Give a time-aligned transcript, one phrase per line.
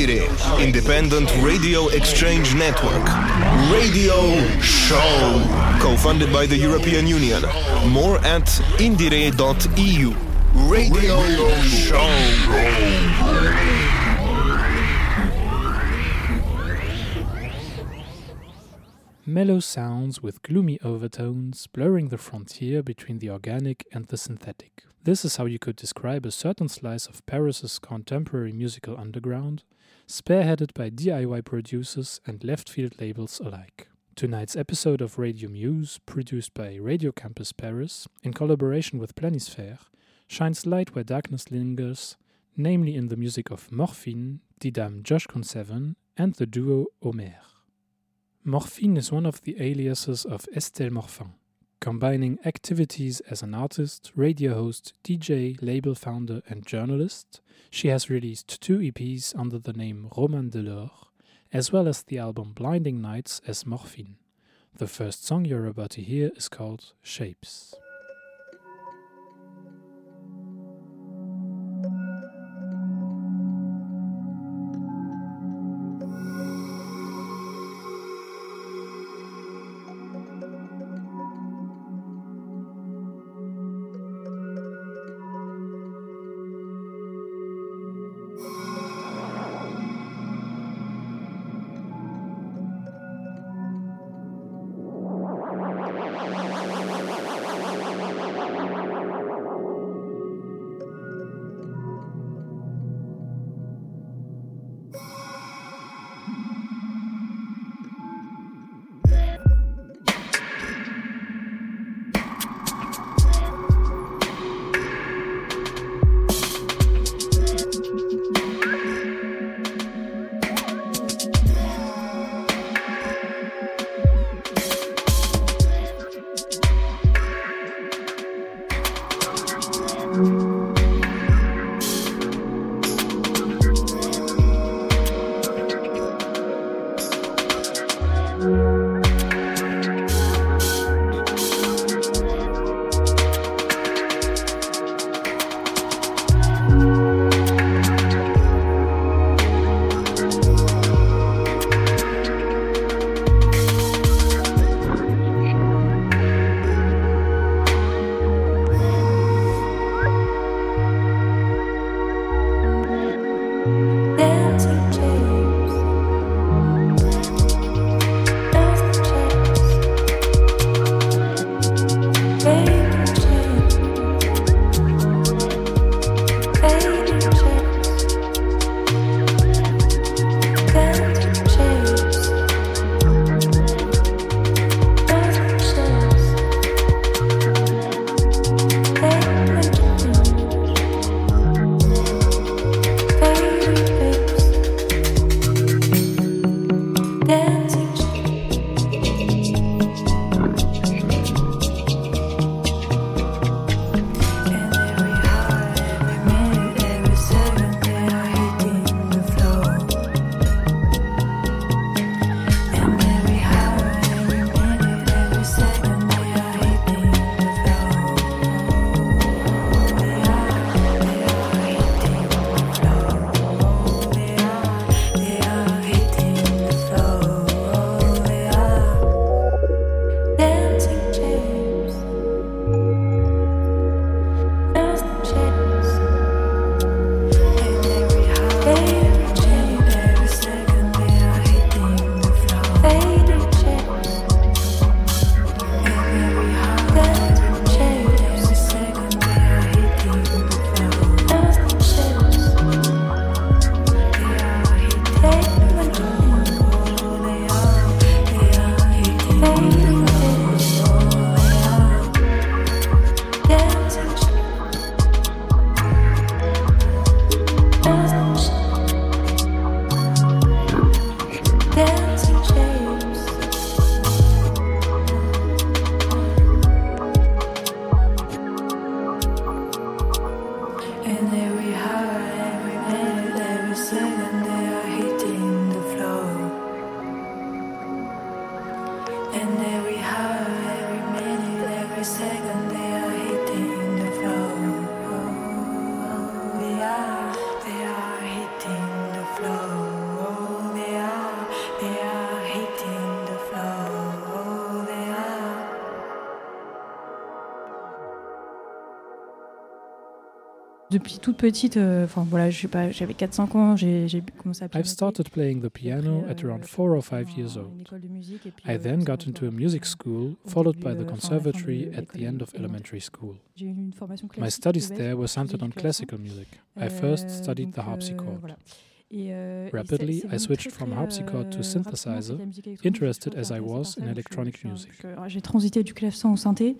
[0.00, 3.04] IndieRE, Independent Radio Exchange Network.
[3.70, 5.42] Radio Show.
[5.78, 7.42] Co-funded by the European Union.
[7.88, 8.46] More at
[8.78, 10.14] indiere.eu.
[10.54, 11.22] Radio
[11.64, 12.08] Show.
[19.26, 24.84] Mellow sounds with gloomy overtones, blurring the frontier between the organic and the synthetic.
[25.04, 29.62] This is how you could describe a certain slice of Paris's contemporary musical underground,
[30.10, 33.86] spearheaded by DIY producers and left field labels alike.
[34.16, 39.78] Tonight's episode of Radio Muse, produced by Radio Campus Paris in collaboration with Planisphère,
[40.26, 42.16] shines light where darkness lingers,
[42.56, 47.36] namely in the music of Morfine, Didam Josh Conseven, and the duo Omer.
[48.44, 51.34] Morfine is one of the aliases of Estelle Morfin,
[51.80, 57.40] combining activities as an artist, radio host, DJ, label founder, and journalist.
[57.70, 60.90] She has released two EPs under the name Roman Delore,
[61.52, 64.16] as well as the album Blinding Nights as Morfine.
[64.76, 67.74] The first song you're about to hear is called Shapes.
[292.02, 292.39] say
[310.90, 314.68] Depuis toute petite, euh, enfin voilà, je sais pas, j'avais 4-5 ans, j'ai commencé à
[314.78, 317.88] I've started playing the piano at around 4 or 5 years old.
[318.66, 322.52] I then got into a music school, followed by the conservatory at the end of
[322.56, 323.36] elementary school.
[324.36, 326.48] My studies there were centered on classical music.
[326.76, 328.56] I first studied the harpsichord.
[329.72, 332.38] Rapidly, I switched from harpsichord to synthesizer,
[332.84, 334.90] interested as I was in electronic music.
[335.28, 336.76] J'ai transité du clavecin au synthé.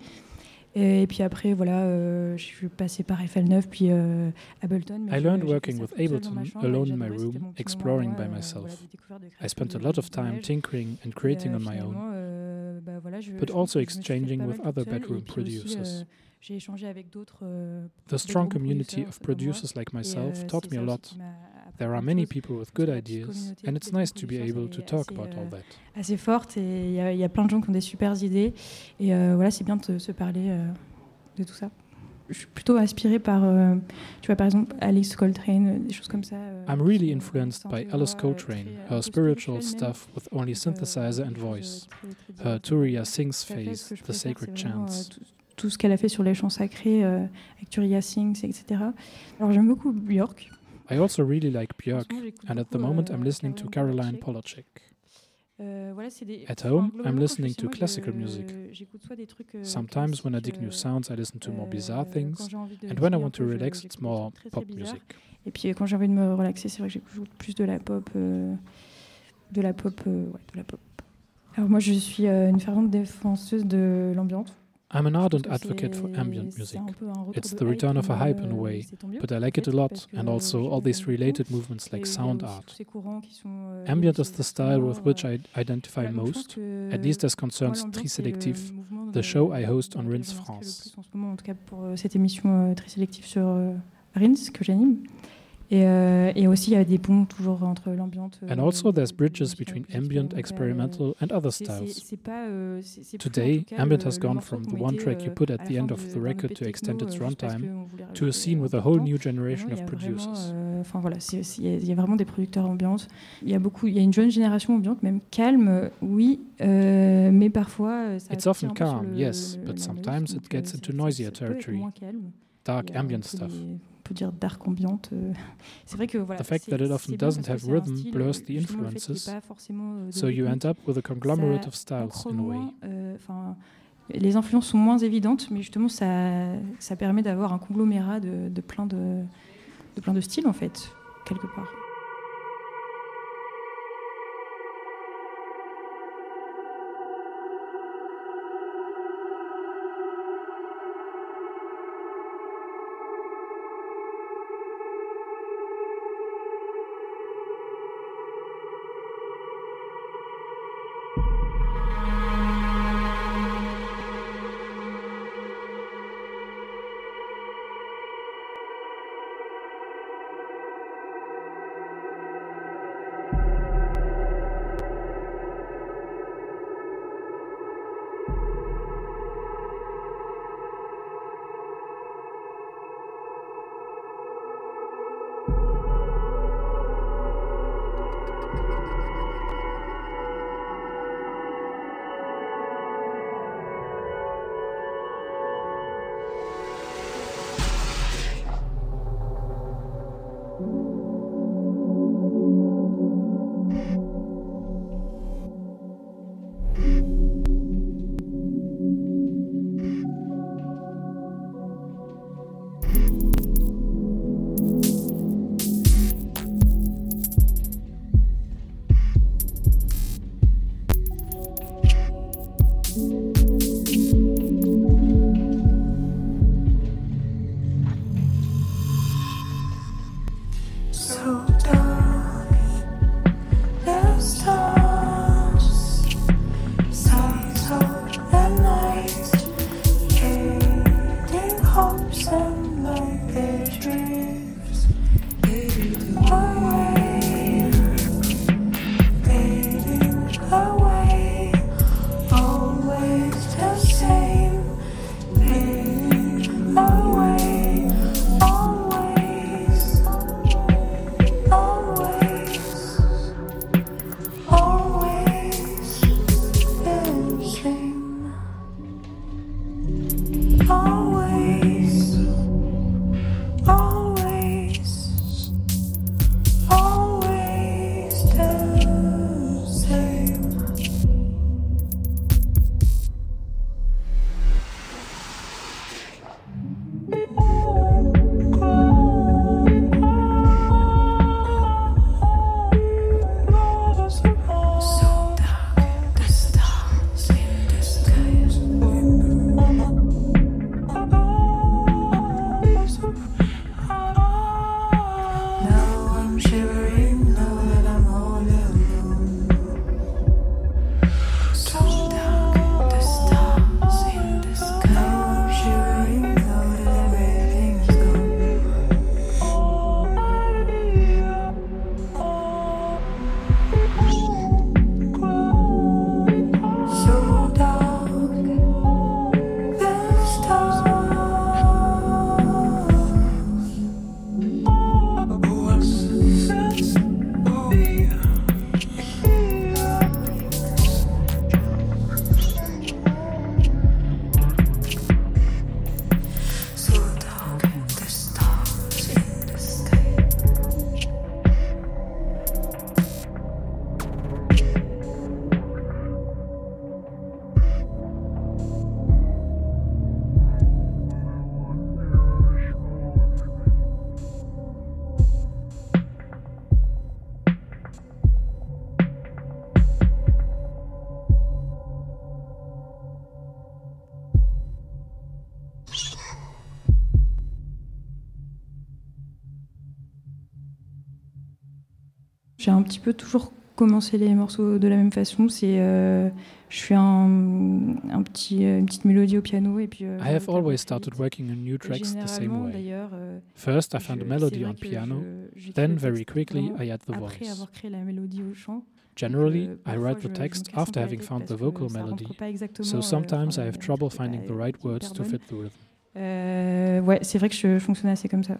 [0.73, 4.31] Et puis après, voilà, euh, je suis passée par FL9, puis euh,
[4.61, 5.07] Ableton.
[5.11, 8.81] I learned working with Ableton alone in my room, exploring by myself.
[9.41, 12.81] I spent a lot of time tinkering and creating on my own,
[13.37, 16.05] but also exchanging with other bedroom producers.
[18.07, 21.13] The strong community of producers like myself taught me a lot.
[21.77, 25.11] There are many people with good ideas, and it's nice to be able to talk
[25.11, 25.63] about all that.
[25.95, 28.53] Assez forte et il y, y, a plein de gens qui ont des super idées
[28.99, 30.67] et euh, voilà, c'est bien de se parler euh,
[31.37, 31.69] de tout ça.
[32.31, 33.75] Je suis plutôt inspirée par, euh,
[34.21, 36.37] tu vois, par exemple, Alice Coltrane, des choses comme ça.
[36.37, 41.37] Euh, I'm really influenced by Alice Coltrane, her euh, spiritual stuff with only synthesizer and
[41.37, 41.87] voice,
[42.43, 45.09] her Turiya Sings phase, the sacred chants.
[45.57, 48.81] Tout ce qu'elle a fait sur les chants sacrés avec Turiya Sings, etc.
[49.39, 50.49] Alors j'aime beaucoup Björk.
[50.91, 52.11] I also really like Björk,
[52.47, 54.65] and at the moment I'm listening to Caroline Polachek.
[56.49, 58.47] At home, I'm listening to classical music.
[59.63, 62.49] Sometimes, when I dig new sounds, I listen to more bizarre things,
[62.89, 65.15] and when I want to relax, it's more pop music.
[65.45, 67.79] Et puis quand j'ai envie de me relaxer, c'est vrai que j'écoute plus de la
[67.79, 68.53] pop, euh,
[69.51, 70.79] de la pop, euh, ouais, de la pop.
[71.55, 74.55] Alors moi, je suis euh, une fervente défenseuse de l'ambiance.
[74.93, 76.81] I'm an ardent advocate for ambient music.
[77.33, 78.85] It's the return of a hype in a euh, way,
[79.21, 82.75] but I like it a lot, and also all these related movements like sound art.
[82.77, 86.57] Euh, Ambient is the style with which I identify most,
[86.91, 88.57] at least as concerns Triselectif,
[89.13, 90.93] the show I host on Rinse France.
[95.71, 95.75] Euh.
[95.75, 98.39] Et, euh, et, aussi, il y a des ponts toujours entre l'ambiance.
[98.49, 102.13] and also, there's bridges between ambient, experimental, and other styles.
[103.19, 106.19] Today, ambient has gone from the one track you put at the end of the
[106.19, 110.53] record to extend its runtime to a scene with a whole new generation of producers.
[110.79, 111.17] Enfin voilà,
[111.59, 113.07] il y a vraiment des producteurs ambiance.
[113.43, 117.31] Il y a beaucoup, il y a une jeune génération ambiante, même calme, oui, euh,
[117.31, 118.19] mais parfois.
[118.19, 121.81] Ça It's often calm, yes, but sometimes it gets into noisier territory.
[122.65, 123.51] Dark ambient stuff.
[124.01, 125.09] Peut dire dark ambiante.
[125.13, 125.33] Euh,
[125.85, 126.41] c'est vrai que voilà.
[126.41, 130.65] The fact that it often doesn't have rhythm blurs the influences, euh, so you end
[130.65, 132.57] up with a conglomerate of styles in a way.
[132.83, 133.17] Euh,
[134.13, 138.61] les influences sont moins évidentes, mais justement ça, ça permet d'avoir un conglomérat de, de,
[138.61, 139.23] plein de,
[139.95, 140.91] de plein de styles en fait,
[141.25, 141.80] quelque part.
[382.91, 385.47] Petit peu toujours commencé les morceaux de la même façon.
[385.49, 386.29] C'est, euh,
[386.69, 390.05] je fais un, un petit, euh, une petite mélodie au piano et puis.
[390.05, 392.73] euh, I have always started working on new tracks the same way.
[392.91, 395.15] euh, First, I found je- a melody on piano,
[395.55, 397.51] je- j'écris then very quickly I add the après voice.
[397.51, 398.83] avoir créé la mélodie au chant.
[399.15, 402.25] Generally, I write je- the je text after having found the vocal melody,
[402.81, 405.69] so euh, sometimes I have trouble finding the right words to fit the rhythm.
[406.17, 408.57] Euh, ouais, c'est vrai que je fonctionne assez comme ça.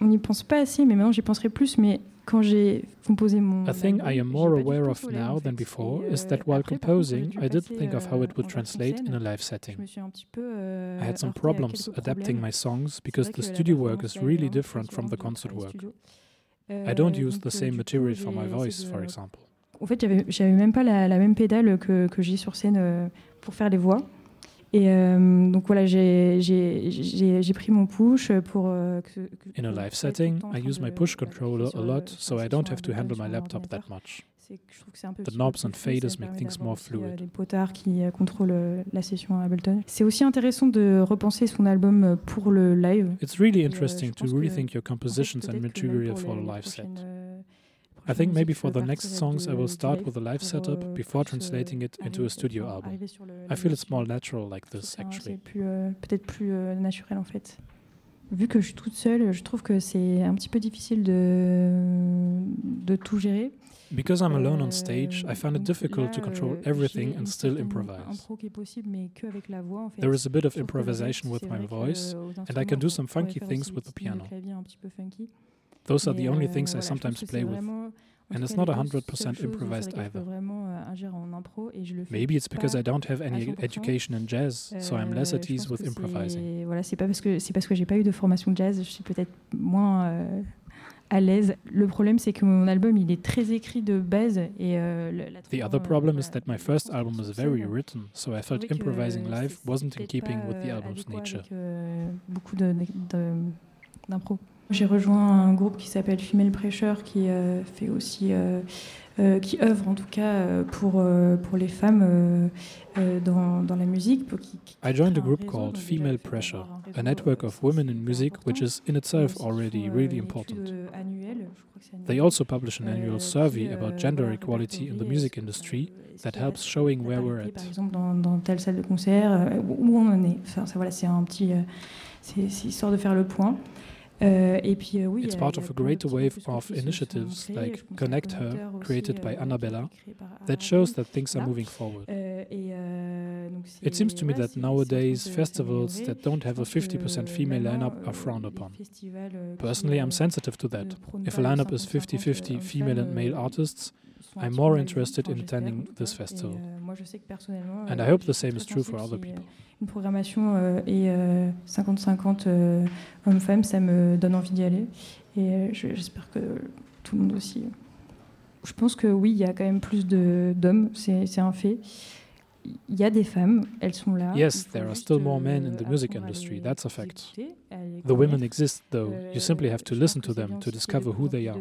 [0.00, 1.78] On n'y pense pas assez, mais maintenant j'y penserai plus.
[1.78, 3.64] Mais quand j'ai composé mon.
[3.66, 5.28] A thing I album, am j'y more ai pas du aware tout of folé, en
[5.28, 5.48] now fait.
[5.48, 7.40] than before Et, is euh, that while après, par contre, quand j'ai composing, dû I
[7.48, 9.38] didn't passer, think of how euh, it would en version translate in scène, a live
[9.38, 9.78] Je setting.
[9.80, 10.42] me suis un petit peu.
[10.44, 12.46] euh, I had some heurtée à problems quelques adapting problèmes.
[12.46, 14.36] my songs C'est because vrai the que la studio work performance is live est really
[14.38, 15.70] vraiment different très from the différente du concert travail work.
[15.74, 15.94] studio.
[16.70, 18.66] I don't Euh, use donc, the euh, same du coup, material for my j'ai voice,
[18.68, 19.38] essayé for de- example.
[19.80, 22.76] En fait, j'avais, j'avais même pas la, la même pédale que, que j'ai sur scène
[22.76, 23.08] euh,
[23.40, 23.98] pour faire les voix.
[24.72, 28.64] Et euh, donc voilà, j'ai, j'ai, j'ai, j'ai pris mon push pour.
[28.68, 30.60] euh, que, que- In a que live je sois tout le setting, temps en I
[30.60, 32.48] train use de- my push d'appuyer controller sur a le- lot, sur so la I
[32.48, 33.96] don't section have to Ableton handle sur my mon laptop that ordinateur.
[33.96, 34.26] much.
[34.38, 36.08] C'est que je trouve que c'est un peu The plus- knobs plus and fluide, ça
[36.08, 37.16] faders me make permet things d'avoir more aussi, euh, fluid.
[37.18, 39.82] Des potards qui euh, contrôlent euh, la session Ableton.
[39.86, 43.10] C'est aussi intéressant de repenser son album euh, pour le live.
[43.22, 45.52] It's really Et, euh, interesting je to pense que, rethink your En fait, compositions and
[45.52, 46.86] peut-être que même material pour for les- a les live set.
[48.08, 50.82] Euh, I think maybe for the next songs, I will start with a live setup
[50.84, 52.90] euh, before euh, translating it into a studio album.
[52.90, 55.38] arriver sur le- I feel it's more natural like this, actually.
[55.56, 57.58] Euh, peut-être plus euh, naturel en fait.
[58.30, 61.70] Vu que je suis toute seule, je trouve que c'est un petit peu difficile de,
[62.84, 63.52] de tout gérer.
[63.90, 67.14] Because I'm alone on Euh, stage, I euh, found it difficult to control euh, everything
[67.18, 67.96] and still improvise.
[68.06, 70.02] impro qui est possible, mais que avec la voix en fait.
[70.02, 72.66] There is a bit of Sauf que le improvisation with my voice, euh, and I
[72.66, 74.24] can do some funky things with the des lignes de piano.
[75.88, 77.58] Those are the only euh, things I sometimes play with.
[78.30, 80.20] And it's not les deux 100% seules choses improvised either.
[80.20, 83.64] euh, Maybe it's because pas I don't have any 100%.
[83.64, 86.64] education in jazz, so I'm less Euh, at je ease with improvising.
[86.66, 88.82] Voilà, c'est pas parce que c'est parce que j'ai pas eu de formation jazz, je
[88.90, 90.42] suis peut-être moins euh,
[91.08, 91.54] à l'aise.
[91.72, 95.40] Le problème, c'est que mon album, il est très écrit de base et euh, la
[95.40, 98.70] The other euh, problem is that my first album was very written, so I felt
[98.70, 101.38] improvising live wasn't in keeping with the euh, album's nature.
[101.40, 103.50] avec, euh, beaucoup de- de-
[104.06, 104.38] d'impro.
[104.70, 108.60] J'ai rejoint un groupe qui s'appelle Female Pressure qui euh, fait aussi euh,
[109.18, 111.02] euh, qui œuvre en tout cas pour,
[111.42, 112.50] pour les femmes
[113.24, 114.28] dans, dans la musique.
[114.84, 118.46] I joined a un group called Female Pressure, a network of women in music important.
[118.46, 120.70] which is in itself already really important.
[122.06, 125.90] They also publish an annual survey about gender equality in the music industry
[126.22, 127.54] that helps showing where we're at.
[127.54, 130.38] Par exemple, dans, dans telle salle de concert, où on en est.
[130.42, 131.52] Enfin, ça, voilà, c'est un petit.
[132.20, 133.56] c'est c'est histoire de faire le point.
[134.20, 135.74] Euh, et puis, euh, oui, It's il y a- part il y a of a
[135.74, 139.28] greater wave of qui se sont initiatives like Je pense à Connect Her, created by
[139.28, 142.04] euh, Annabella, été créé par that shows that things are moving forward.
[143.82, 146.64] It seems to me that c'est- c'est en train nowadays, festivals that don't have a
[146.64, 148.72] 50% female lineup are frowned upon.
[149.58, 150.96] Personally, I'm sensitive to that.
[151.24, 153.92] If a lineup is 50-50 50-50 female and male artists,
[154.36, 156.52] I'm more interested in attending this festival.
[156.56, 156.78] euh,
[157.92, 159.42] And euh, I hope je the same is true for other euh, people.
[159.80, 162.84] Une programmation euh, et euh, 50-50 euh,
[163.26, 164.86] hommes-femmes, ça me donne envie d'y aller.
[165.36, 166.40] Et euh, je- j'espère que
[167.04, 167.64] tout le monde aussi.
[168.64, 171.78] Je pense que oui, il y a quand même plus d'hommes, c'est c'est un fait.
[172.64, 174.34] Il y a des femmes, elles sont là.
[174.36, 177.34] Yes, there are still more men in euh, the music industry, that's a fact.
[178.04, 179.10] The women exist, though.
[179.12, 181.28] Euh, You simply have to listen to them to aussi qu'il y ait discover who
[181.28, 181.56] they are.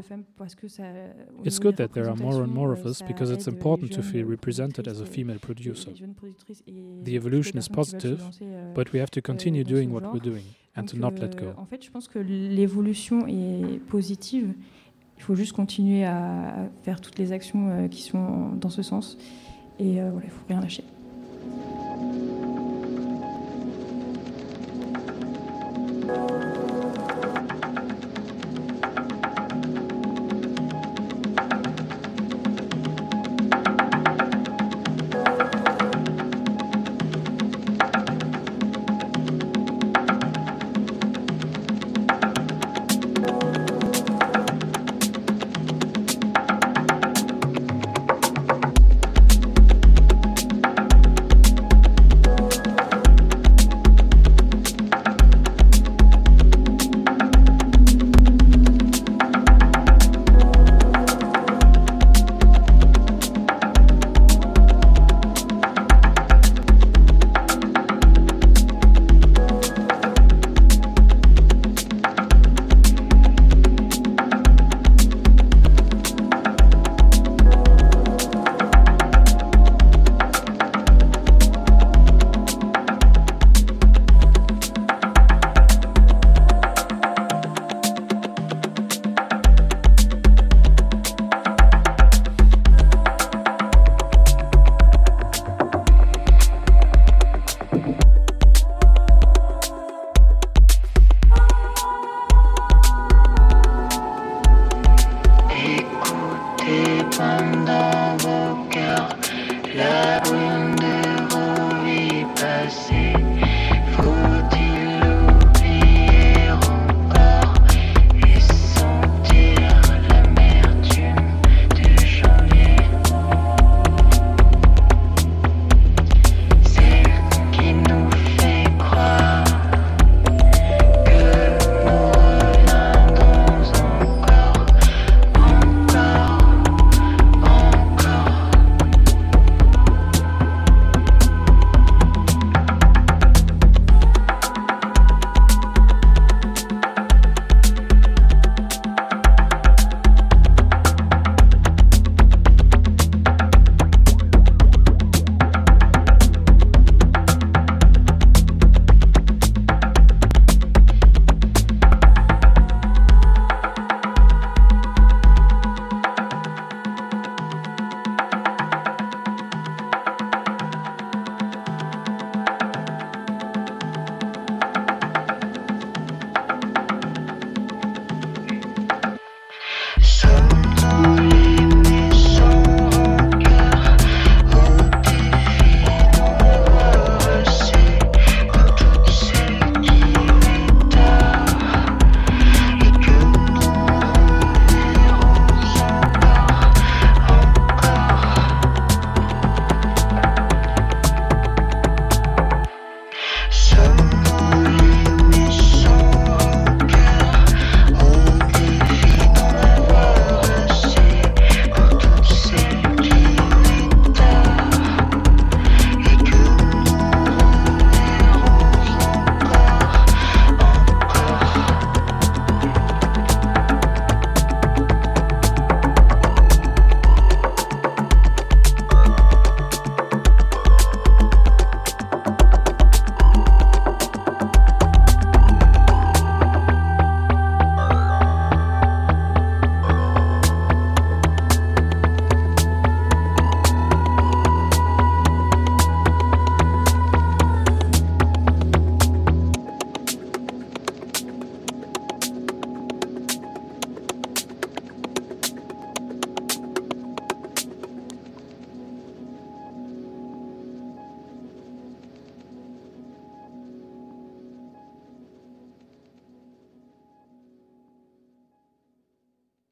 [1.45, 4.25] It's good that there are more and more of us because it's important to feel
[4.27, 5.91] represented as a female producer.
[7.03, 10.85] The evolution is positive, euh, But we have to continue doing what we're doing and
[10.87, 11.53] to not let go.
[11.57, 14.53] En fait, je pense que l'évolution est positive.
[15.17, 19.17] Il faut juste continuer à faire toutes les actions qui sont dans ce sens.
[19.79, 20.83] Et euh, voilà, il faut rien lâcher.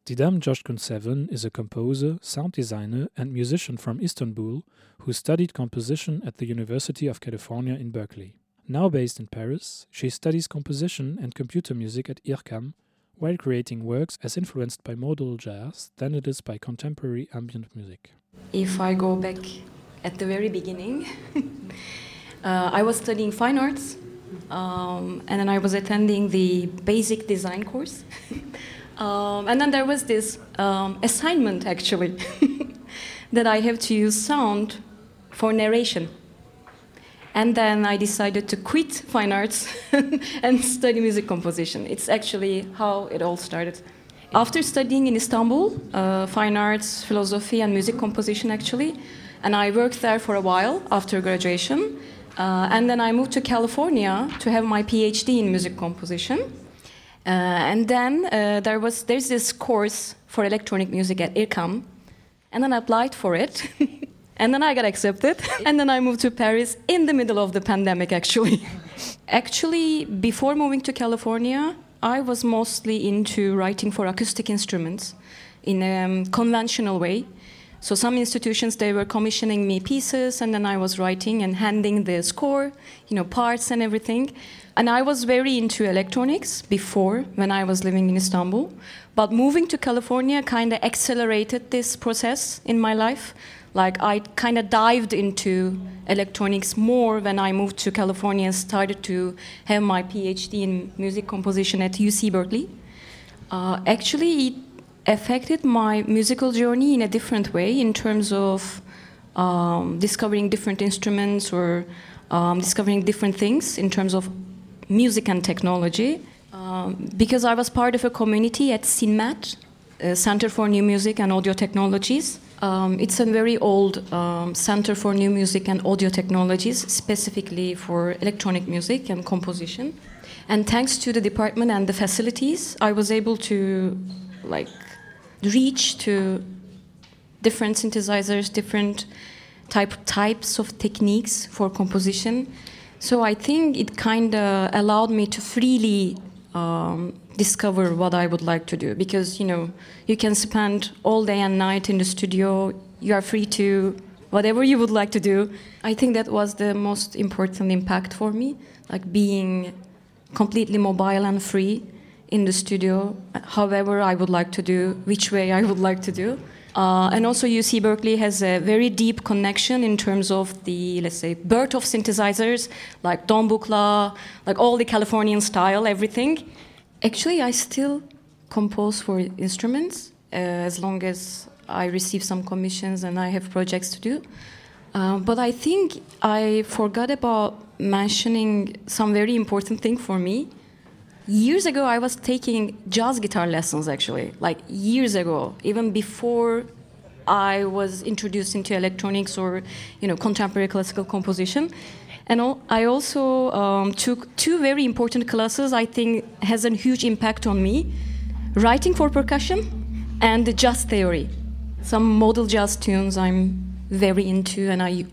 [0.05, 4.61] Didem Coşkun is a composer, sound designer, and musician from Istanbul
[4.99, 8.35] who studied composition at the University of California in Berkeley.
[8.67, 12.73] Now based in Paris, she studies composition and computer music at IRCAM
[13.17, 18.11] while creating works as influenced by modal jazz than it is by contemporary ambient music.
[18.53, 19.43] If I go back
[20.03, 21.07] at the very beginning,
[22.43, 23.97] uh, I was studying fine arts
[24.51, 28.03] um, and then I was attending the basic design course.
[28.97, 32.17] um, and then there was this um, assignment actually
[33.34, 34.77] that I have to use sound
[35.31, 36.08] for narration.
[37.34, 39.67] And then I decided to quit fine arts
[40.43, 41.86] and study music composition.
[41.86, 43.81] It's actually how it all started.
[44.34, 48.95] After studying in Istanbul, uh, fine arts, philosophy, and music composition, actually,
[49.43, 51.99] and I worked there for a while after graduation.
[52.38, 56.39] Uh, and then I moved to California to have my PhD in music composition.
[57.25, 57.29] Uh,
[57.71, 61.83] and then uh, there was there's this course for electronic music at IRCAM,
[62.51, 63.67] and then I applied for it,
[64.38, 67.51] and then I got accepted, and then I moved to Paris in the middle of
[67.51, 68.11] the pandemic.
[68.11, 68.67] Actually,
[69.27, 75.15] actually before moving to California, I was mostly into writing for acoustic instruments
[75.63, 77.25] in a um, conventional way.
[77.79, 82.03] So some institutions they were commissioning me pieces, and then I was writing and handing
[82.03, 82.71] the score,
[83.07, 84.31] you know, parts and everything.
[84.77, 88.73] And I was very into electronics before when I was living in Istanbul,
[89.15, 93.33] but moving to California kind of accelerated this process in my life.
[93.73, 99.01] Like I kind of dived into electronics more when I moved to California and started
[99.03, 102.69] to have my PhD in music composition at UC Berkeley.
[103.51, 104.53] Uh, actually, it
[105.07, 108.81] affected my musical journey in a different way in terms of
[109.38, 111.85] um, discovering different instruments or
[112.29, 114.29] um, discovering different things in terms of
[114.89, 116.21] music and technology.
[116.54, 119.58] Um, because I was part of a community at CNMAT,
[120.13, 122.39] Center for New Music and Audio Technologies.
[122.62, 128.15] Um, it's a very old um, Center for New Music and Audio Technologies, specifically for
[128.21, 129.93] electronic music and composition.
[130.48, 133.98] And thanks to the department and the facilities, I was able to
[134.43, 134.69] like
[135.43, 136.43] reach to
[137.41, 139.06] different synthesizers, different
[139.69, 142.48] type types of techniques for composition.
[142.99, 146.17] So I think it kind of allowed me to freely
[146.53, 149.69] um, discover what I would like to do because you know
[150.08, 152.73] you can spend all day and night in the studio.
[153.01, 153.95] You are free to
[154.31, 155.51] whatever you would like to do.
[155.84, 158.55] I think that was the most important impact for me,
[158.89, 159.73] like being
[160.34, 161.84] completely mobile and free
[162.29, 166.12] in the studio, however I would like to do, which way I would like to
[166.12, 166.39] do.
[166.75, 171.15] Uh, and also, UC Berkeley has a very deep connection in terms of the, let's
[171.15, 172.67] say, birth of synthesizers,
[173.01, 174.13] like Don Buchla,
[174.45, 176.49] like all the Californian style, everything.
[177.01, 178.03] Actually, I still
[178.49, 183.89] compose for instruments uh, as long as I receive some commissions and I have projects
[183.91, 184.21] to do.
[184.93, 190.49] Uh, but I think I forgot about mentioning some very important thing for me
[191.27, 196.63] years ago i was taking jazz guitar lessons actually like years ago even before
[197.27, 199.63] i was introduced into electronics or
[200.01, 201.71] you know contemporary classical composition.
[202.27, 207.47] And i also um, took two very important classes i think has a huge impact
[207.47, 207.91] on me
[208.53, 211.29] writing for percussion and the jazz theory.
[211.81, 215.05] Some modal jazz tunes i'm very into and i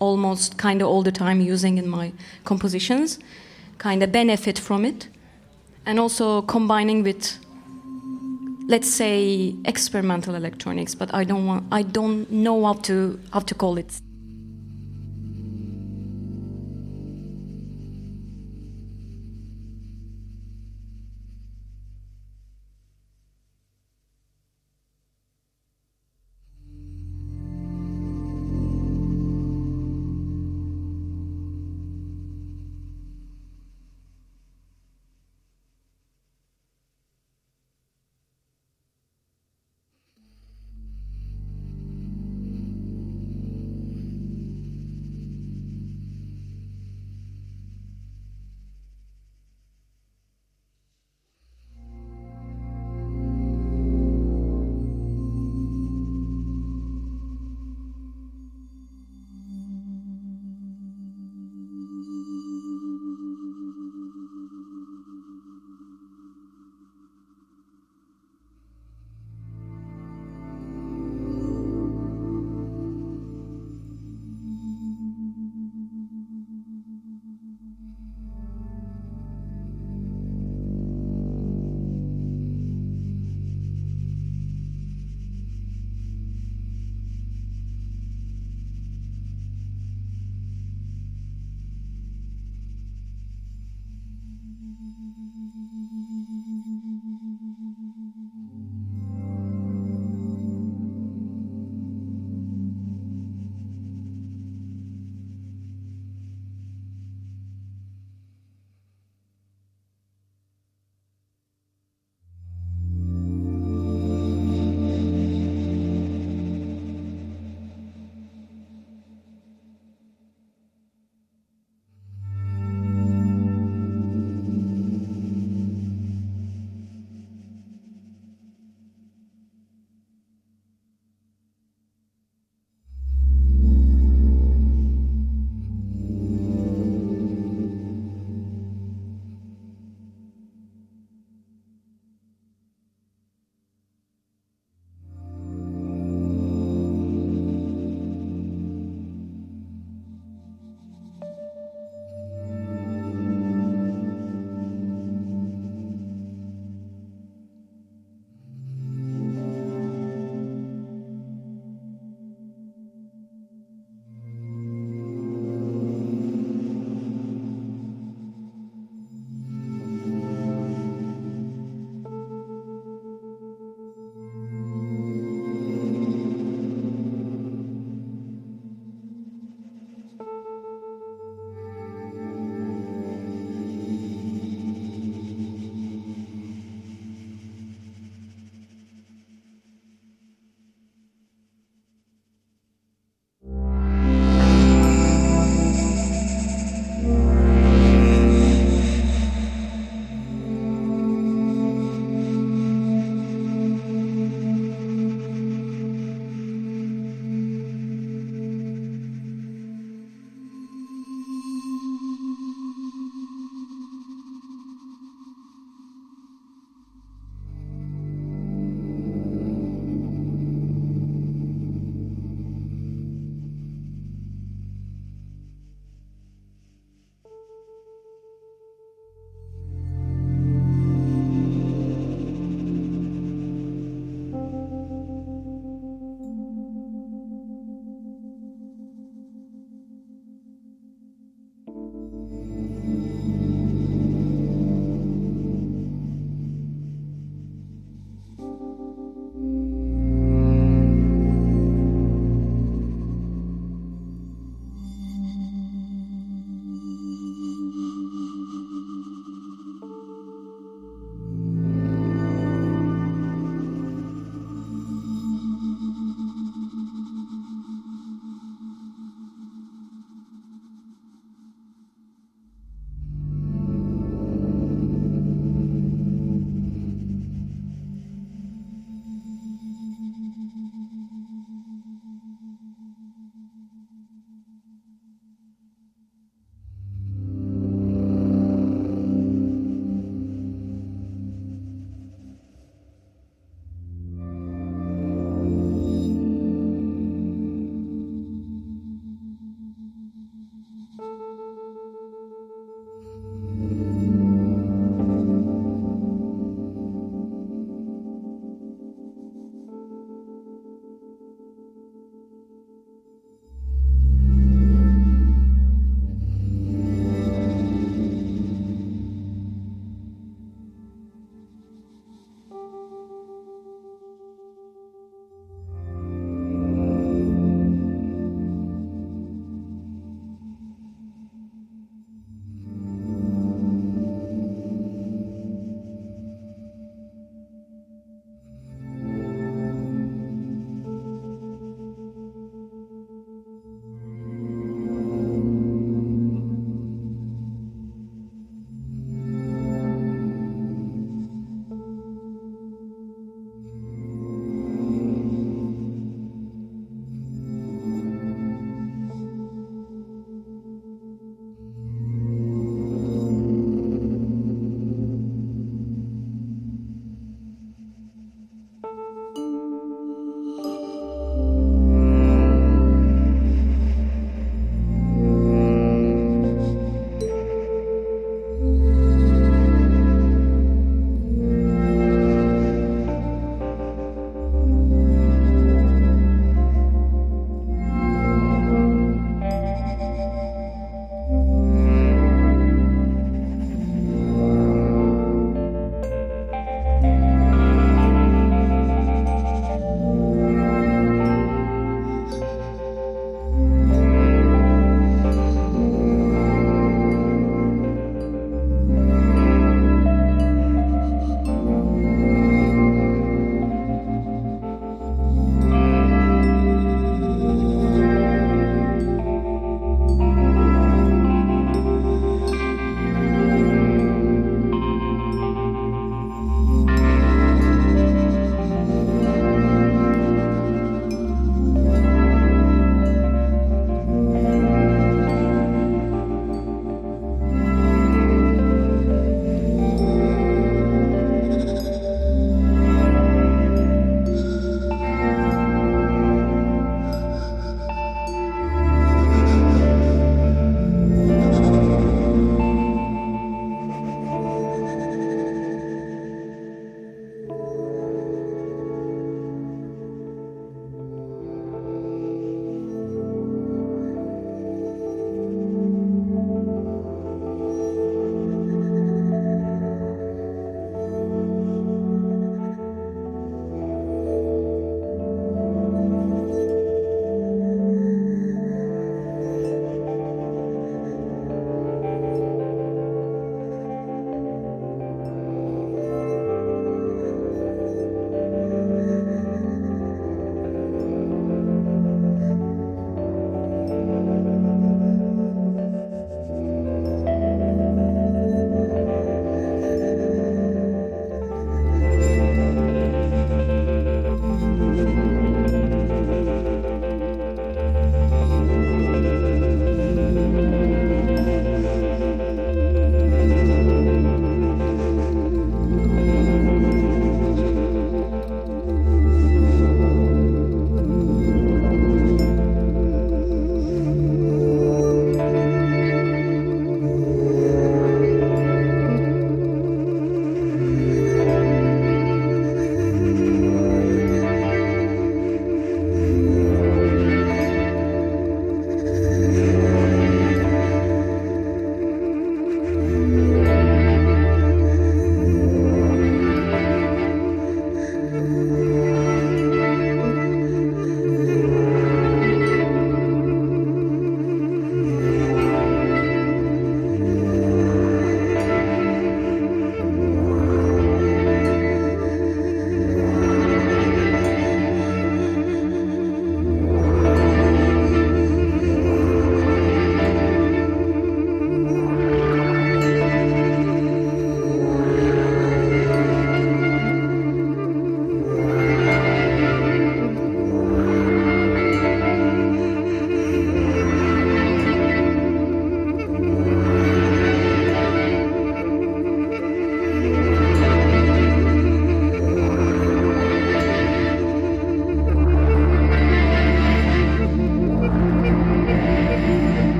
[0.00, 2.12] almost kind of all the time using in my
[2.44, 3.18] compositions
[3.78, 5.08] kind of benefit from it.
[5.86, 7.38] And also combining with
[8.68, 13.54] let's say experimental electronics but i don't want i don't know how to how to
[13.54, 13.98] call it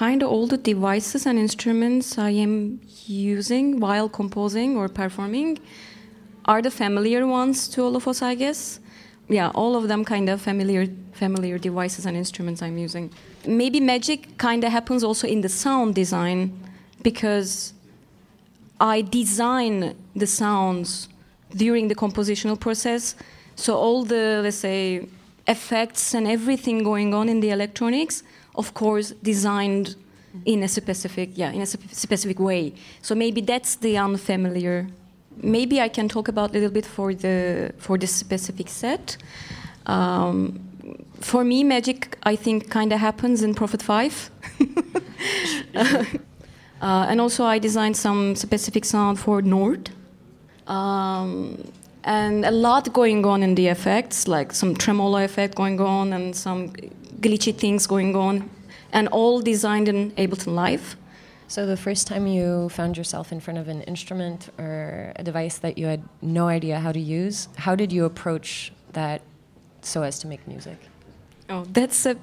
[0.00, 5.58] kind of all the devices and instruments I am using while composing or performing
[6.46, 8.80] are the familiar ones to all of us, I guess.
[9.28, 13.12] Yeah, all of them kind of familiar familiar devices and instruments I'm using.
[13.46, 16.40] Maybe magic kind of happens also in the sound design
[17.02, 17.74] because
[18.80, 21.08] I design the sounds
[21.54, 23.16] during the compositional process.
[23.54, 25.08] So all the let's say
[25.46, 28.22] effects and everything going on in the electronics,
[28.54, 29.96] of course, designed
[30.44, 32.72] in a specific yeah in a specific way.
[33.02, 34.86] So maybe that's the unfamiliar.
[35.42, 39.16] Maybe I can talk about a little bit for the for this specific set.
[39.86, 40.60] Um,
[41.20, 44.30] for me, magic I think kind of happens in Prophet Five.
[45.74, 46.04] uh,
[47.08, 49.90] and also, I designed some specific sound for Nord.
[50.66, 51.72] Um,
[52.04, 56.34] and a lot going on in the effects, like some tremolo effect going on and
[56.34, 56.72] some
[57.20, 58.50] glitchy things going on,
[58.92, 60.96] and all designed in Ableton Live.
[61.48, 65.58] So, the first time you found yourself in front of an instrument or a device
[65.58, 69.22] that you had no idea how to use, how did you approach that
[69.82, 70.78] so as to make music?
[71.48, 72.16] Oh, that's a.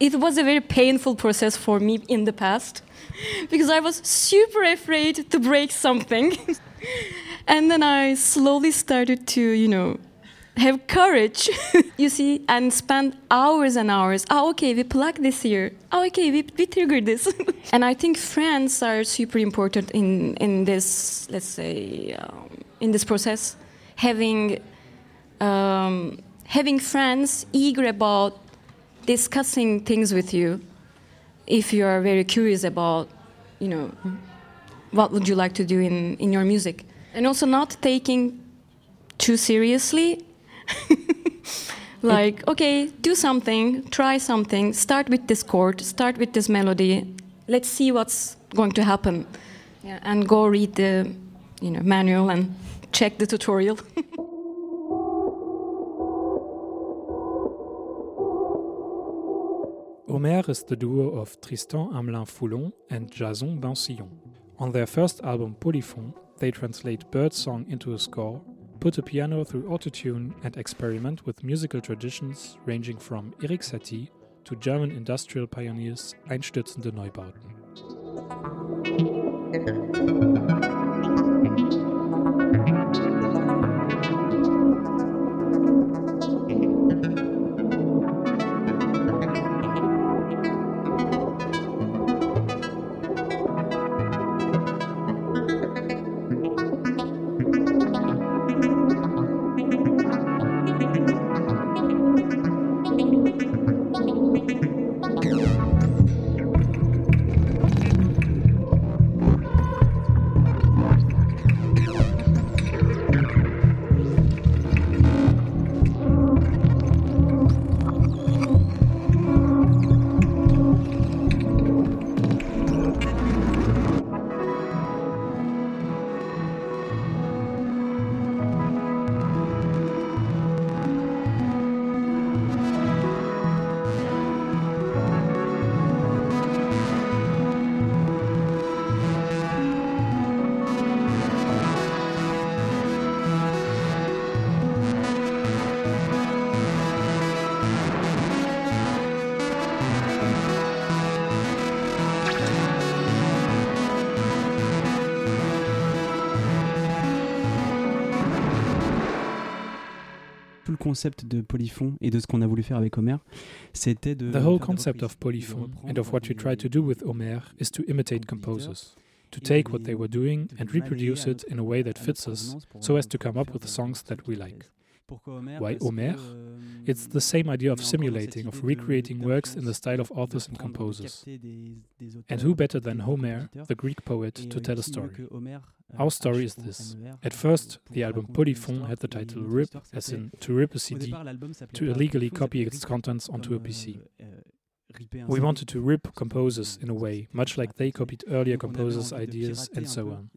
[0.00, 2.82] It was a very painful process for me in the past
[3.50, 6.36] because I was super afraid to break something.
[7.46, 9.98] and then I slowly started to, you know,
[10.56, 11.48] have courage,
[11.96, 14.24] you see, and spend hours and hours.
[14.30, 15.72] Oh, okay, we plug this here.
[15.90, 17.32] Oh, okay, we, we trigger this.
[17.72, 22.50] and I think friends are super important in, in this, let's say, um,
[22.80, 23.56] in this process.
[23.96, 24.62] Having,
[25.40, 28.38] um, having friends eager about
[29.06, 30.60] discussing things with you
[31.46, 33.08] if you are very curious about,
[33.58, 33.90] you know,
[34.92, 36.84] what would you like to do in, in your music
[37.14, 38.42] and also not taking
[39.18, 40.24] too seriously
[42.02, 47.06] like okay do something try something start with this chord start with this melody
[47.48, 49.26] let's see what's going to happen.
[49.84, 51.10] Yeah, and go read the
[51.60, 52.54] you know manual and
[52.92, 53.78] check the tutorial.
[60.08, 64.10] Omer is the duo of Tristan Hamelin Foulon and Jason Bancilhon.
[64.58, 68.42] On their first album Polyphon, they translate birdsong into a score,
[68.82, 74.08] put a piano through autotune, and experiment with musical traditions ranging from Erik Satie
[74.42, 77.52] to German industrial pioneers Einstürzende Neubauten.
[160.92, 163.18] Concept de Polyphon et de ce qu'on a voulu faire avec Omer,
[163.72, 164.30] c'était de.
[164.30, 167.70] The whole concept of Polyphon and of what we try to do with Omer is
[167.70, 168.94] to imitate composers.
[169.30, 172.56] To take what they were doing and reproduce it in a way that fits us,
[172.80, 174.66] so as to come up with songs that we like.
[175.58, 176.16] Why Omer,
[176.84, 180.58] It's the same idea of simulating, of recreating works in the style of authors and
[180.58, 181.24] composers.
[182.28, 185.14] And who better than Homer, the Greek poet, to tell a story?
[185.98, 186.96] Our story is this.
[187.22, 191.14] At first, the album Polyphon had the title RIP, as in to rip a CD,
[191.74, 194.00] to illegally copy its contents onto a PC.
[195.26, 199.68] We wanted to rip composers in a way, much like they copied earlier composers' ideas
[199.74, 200.30] and so on.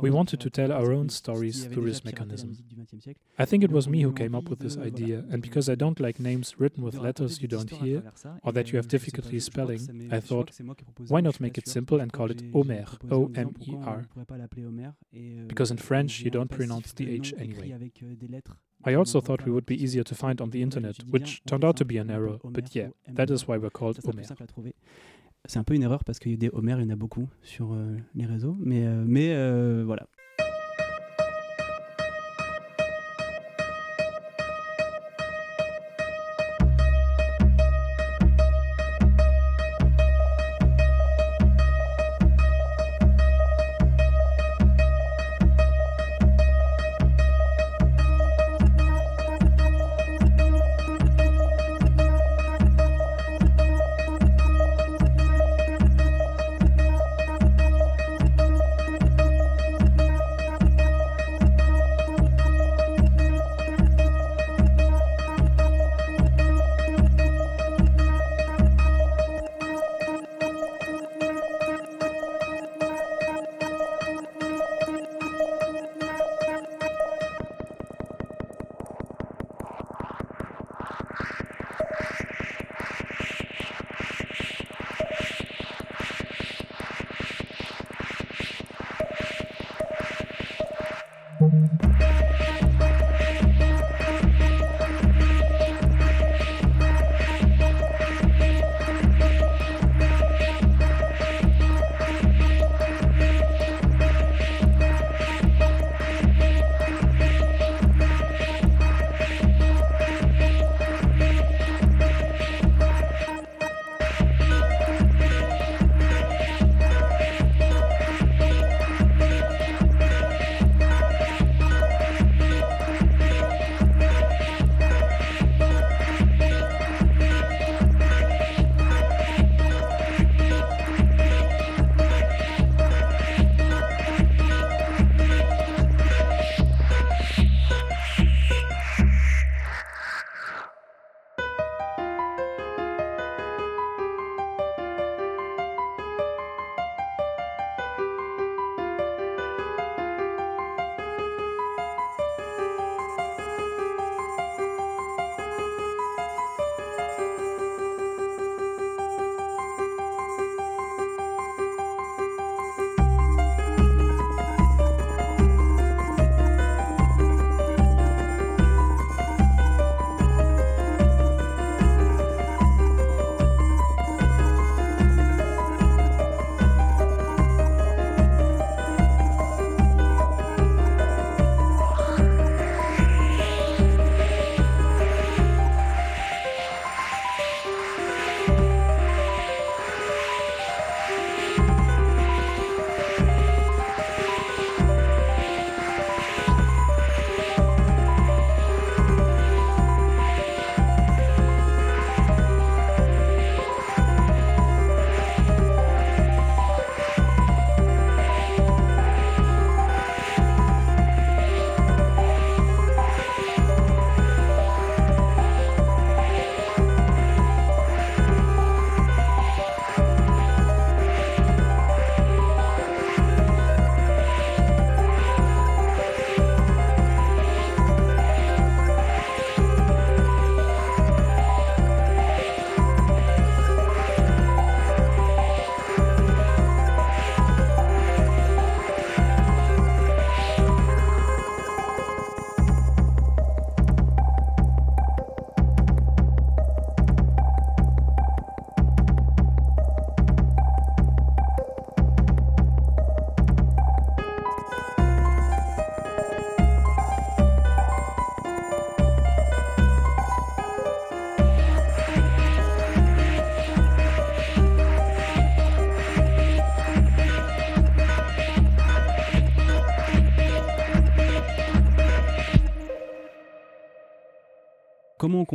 [0.00, 2.56] We wanted to tell our own stories through this mechanism.
[3.38, 6.00] I think it was me who came up with this idea, and because I don't
[6.00, 8.02] like names written with letters you don't hear
[8.42, 10.50] or that you have difficulty spelling, I thought,
[11.08, 14.06] why not make it simple and call it Omer, O M E R?
[15.46, 17.74] Because in French you don't pronounce the H anyway.
[18.86, 21.76] I also thought we would be easier to find on the internet, which turned out
[21.78, 24.22] to be an error, but yeah, that is why we're called Omer.
[25.46, 26.96] C'est un peu une erreur parce qu'il y a des Homer, il y en a
[26.96, 28.56] beaucoup sur euh, les réseaux.
[28.60, 30.06] Mais, euh, mais euh, voilà.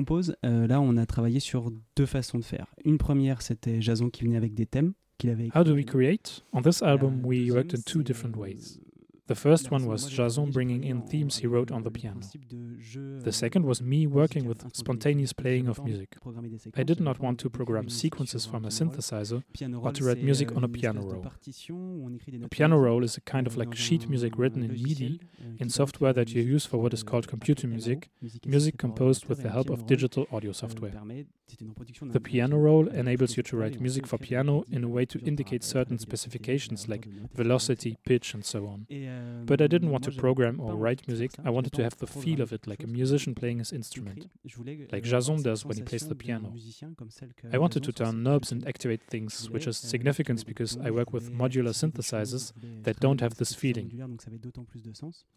[0.09, 2.67] Compose Euh, Là, on a travaillé sur deux façons de faire.
[2.83, 6.43] Une première, c'était Jason qui venait avec des thèmes qu'il avait How do we create?
[6.53, 8.79] On this album, we worked in two different euh, ways.
[9.27, 12.19] The first one was Jason bringing in themes he wrote on the piano.
[12.79, 16.73] Jeu, The euh, second was me working with spontaneous playing of pas envie de music.
[16.77, 19.41] I did not want to program jouer une musique sequences from a synthesizer.
[19.81, 21.21] Or to write music euh, on a piano roll.
[21.21, 24.09] partition où on écrit des A piano roll is a kind of euh, like sheet
[24.09, 27.29] music written in MIDI euh, in software that you use for what is called euh,
[27.29, 28.09] computer music,
[28.45, 30.91] music composed with the help of digital audio euh, software.
[30.93, 33.81] permet- c'est une reproduction d'un The piano roll enables you to write chords, et on
[33.81, 37.97] music for piano in a way to indicate certain specifications like de notes, etc., velocity,
[38.05, 38.85] pitch, and so on.
[38.91, 42.05] Euh, But I didn't want to program or write music, I wanted to have the
[42.05, 44.29] feel of it like a musician playing his instrument,
[44.91, 46.53] like Jason does when he plays the piano.
[47.51, 51.31] I wanted to turn knobs and activate things, which is significant because I work with
[51.31, 52.53] modular synthesizers
[52.83, 53.89] that don't have this feeling.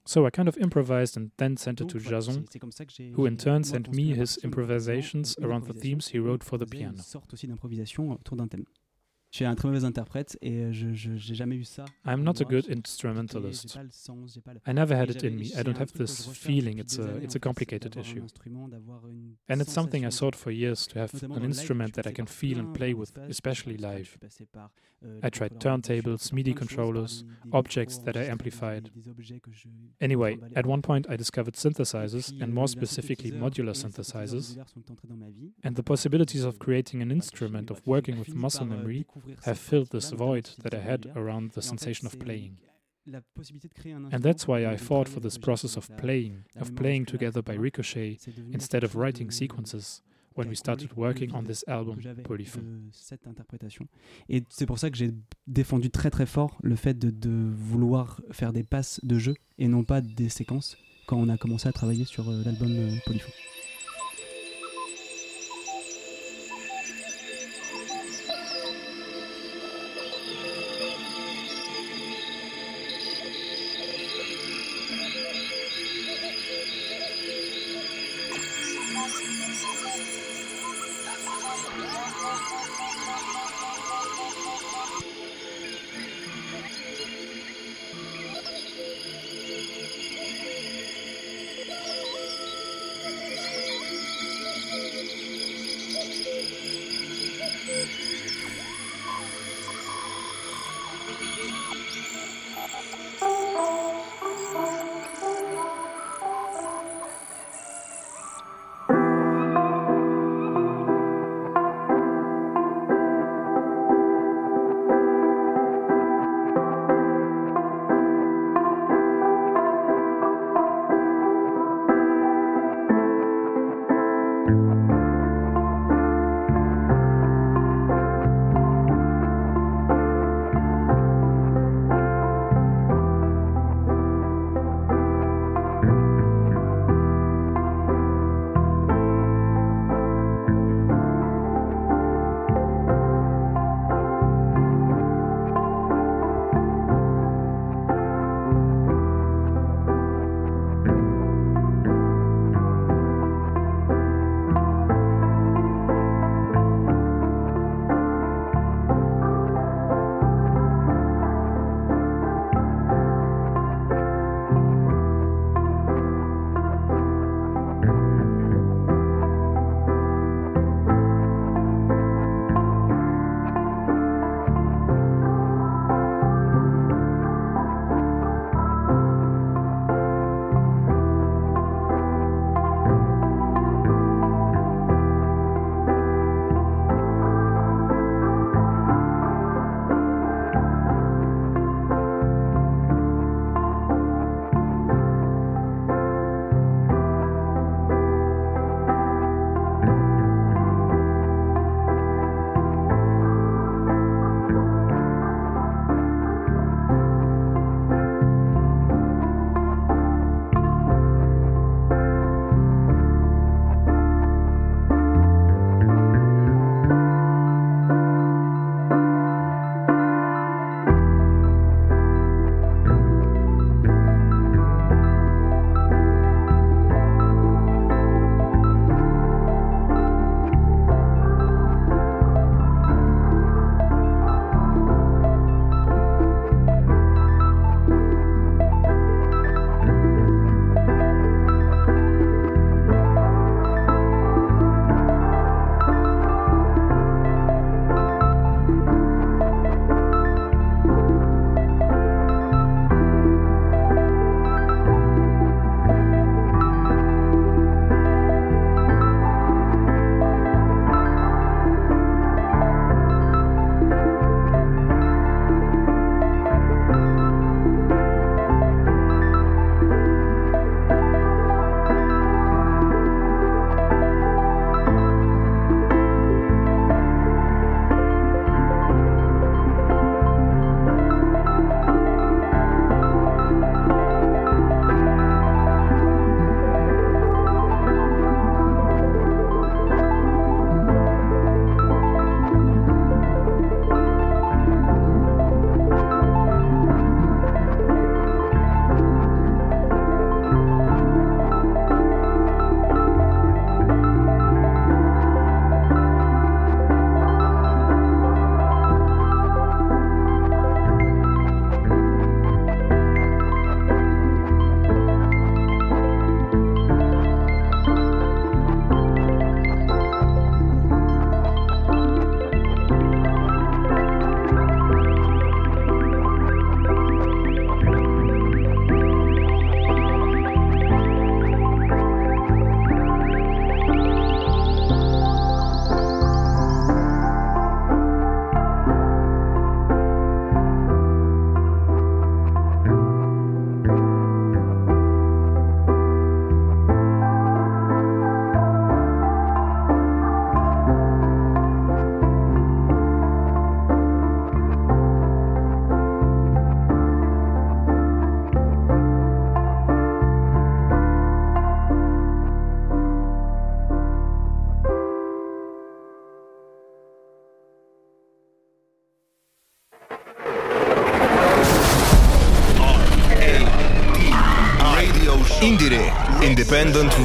[0.05, 2.45] So I kind of improvised and then sent it to Jason,
[3.15, 6.99] who in turn sent me his improvisations around the themes he wrote for the piano.
[9.33, 11.87] Je suis un très mauvais interprète et je n'ai jamais eu ça.
[12.05, 13.79] I'm not a good instrumentalist.
[14.67, 15.47] I never had it in me.
[15.57, 16.79] I don't have this feeling.
[16.79, 18.27] It's a, it's a complicated issue.
[19.49, 22.59] And it's something I sought for years to have an instrument that I can feel
[22.59, 24.19] and play with, especially live.
[25.23, 28.91] I tried turntables, MIDI controllers, objects that I amplified.
[30.01, 34.59] Anyway, at one point I discovered synthesizers, and more specifically modular synthesizers,
[35.65, 39.07] and the possibilities of creating an instrument, of working with muscle memory,
[39.45, 42.59] have filled this void that I had around the sensation of playing.
[43.05, 48.19] And that's why I fought for this process of playing, of playing together by ricochet,
[48.53, 50.03] instead of writing sequences,
[50.35, 52.91] when we started working on this album, Polyphone.
[52.93, 53.87] Cette interprétation.
[54.29, 55.11] Et c'est pour ça que j'ai
[55.47, 59.69] défendu très très fort le fait de, de, vouloir faire des passes de jeu et
[59.69, 63.33] non pas des séquences quand on a commencé à travailler sur euh, l'album euh, Polyphone.